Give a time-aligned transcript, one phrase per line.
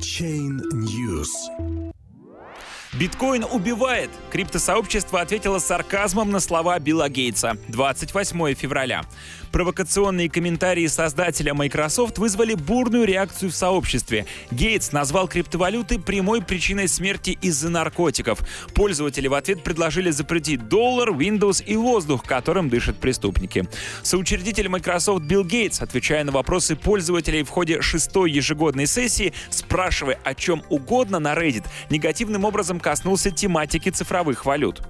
[0.00, 1.89] Chain News.
[3.00, 4.10] Биткоин убивает.
[4.30, 7.56] Криптосообщество ответило сарказмом на слова Билла Гейтса.
[7.68, 9.06] 28 февраля.
[9.52, 14.26] Провокационные комментарии создателя Microsoft вызвали бурную реакцию в сообществе.
[14.50, 18.40] Гейтс назвал криптовалюты прямой причиной смерти из-за наркотиков.
[18.74, 23.66] Пользователи в ответ предложили запретить доллар, Windows и воздух, которым дышат преступники.
[24.02, 30.34] Соучредитель Microsoft Билл Гейтс, отвечая на вопросы пользователей в ходе шестой ежегодной сессии, спрашивая о
[30.34, 34.82] чем угодно на Reddit, негативным образом коснулся тематики цифровых валют.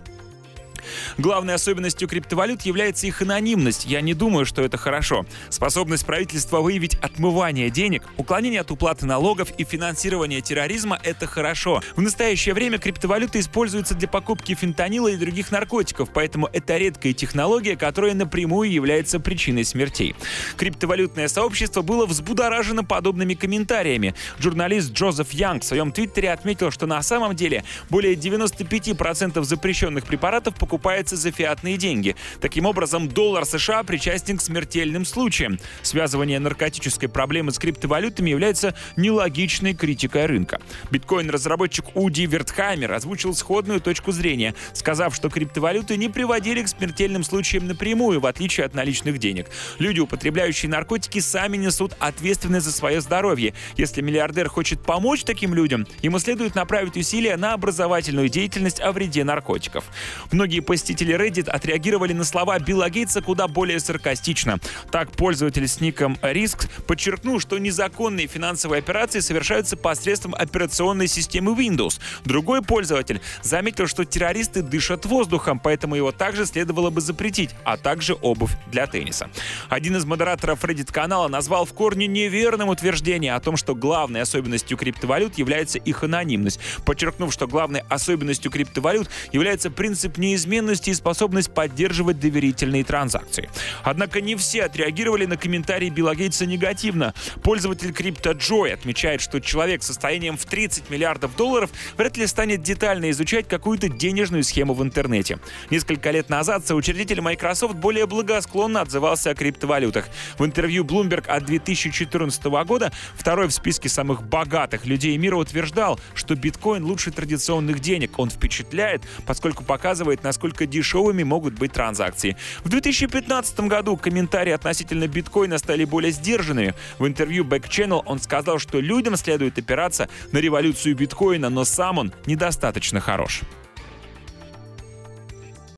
[1.18, 3.86] Главной особенностью криптовалют является их анонимность.
[3.86, 5.24] Я не думаю, что это хорошо.
[5.48, 11.82] Способность правительства выявить отмывание денег, уклонение от уплаты налогов и финансирование терроризма— это хорошо.
[11.96, 17.76] В настоящее время криптовалюта используется для покупки фентанила и других наркотиков, поэтому это редкая технология,
[17.76, 20.14] которая напрямую является причиной смертей.
[20.56, 24.14] Криптовалютное сообщество было взбудоражено подобными комментариями.
[24.38, 30.54] Журналист Джозеф Янг в своем твиттере отметил, что на самом деле более 95% запрещенных препаратов
[30.54, 32.16] покупают покупается за фиатные деньги.
[32.40, 35.58] Таким образом, доллар США причастен к смертельным случаям.
[35.82, 40.58] Связывание наркотической проблемы с криптовалютами является нелогичной критикой рынка.
[40.90, 47.66] Биткоин-разработчик Уди Вертхаймер озвучил сходную точку зрения, сказав, что криптовалюты не приводили к смертельным случаям
[47.66, 49.48] напрямую, в отличие от наличных денег.
[49.78, 53.52] Люди, употребляющие наркотики, сами несут ответственность за свое здоровье.
[53.76, 59.24] Если миллиардер хочет помочь таким людям, ему следует направить усилия на образовательную деятельность о вреде
[59.24, 59.84] наркотиков.
[60.32, 64.60] Многие посетители Reddit отреагировали на слова Билла Гейтса куда более саркастично.
[64.92, 71.98] Так, пользователь с ником Risk подчеркнул, что незаконные финансовые операции совершаются посредством операционной системы Windows.
[72.24, 78.14] Другой пользователь заметил, что террористы дышат воздухом, поэтому его также следовало бы запретить, а также
[78.14, 79.28] обувь для тенниса.
[79.70, 85.36] Один из модераторов Reddit-канала назвал в корне неверным утверждение о том, что главной особенностью криптовалют
[85.36, 92.18] является их анонимность, подчеркнув, что главной особенностью криптовалют является принцип неизменности неизменности и способность поддерживать
[92.18, 93.48] доверительные транзакции.
[93.84, 97.14] Однако не все отреагировали на комментарии Билла Гейтса негативно.
[97.42, 103.10] Пользователь CryptoJoy отмечает, что человек с состоянием в 30 миллиардов долларов вряд ли станет детально
[103.10, 105.38] изучать какую-то денежную схему в интернете.
[105.70, 110.08] Несколько лет назад соучредитель Microsoft более благосклонно отзывался о криптовалютах.
[110.38, 116.34] В интервью Bloomberg от 2014 года второй в списке самых богатых людей мира утверждал, что
[116.34, 118.18] биткоин лучше традиционных денег.
[118.18, 122.34] Он впечатляет, поскольку показывает, насколько насколько дешевыми могут быть транзакции.
[122.64, 126.74] В 2015 году комментарии относительно биткоина стали более сдержанными.
[126.98, 131.98] В интервью Back Channel он сказал, что людям следует опираться на революцию биткоина, но сам
[131.98, 133.42] он недостаточно хорош.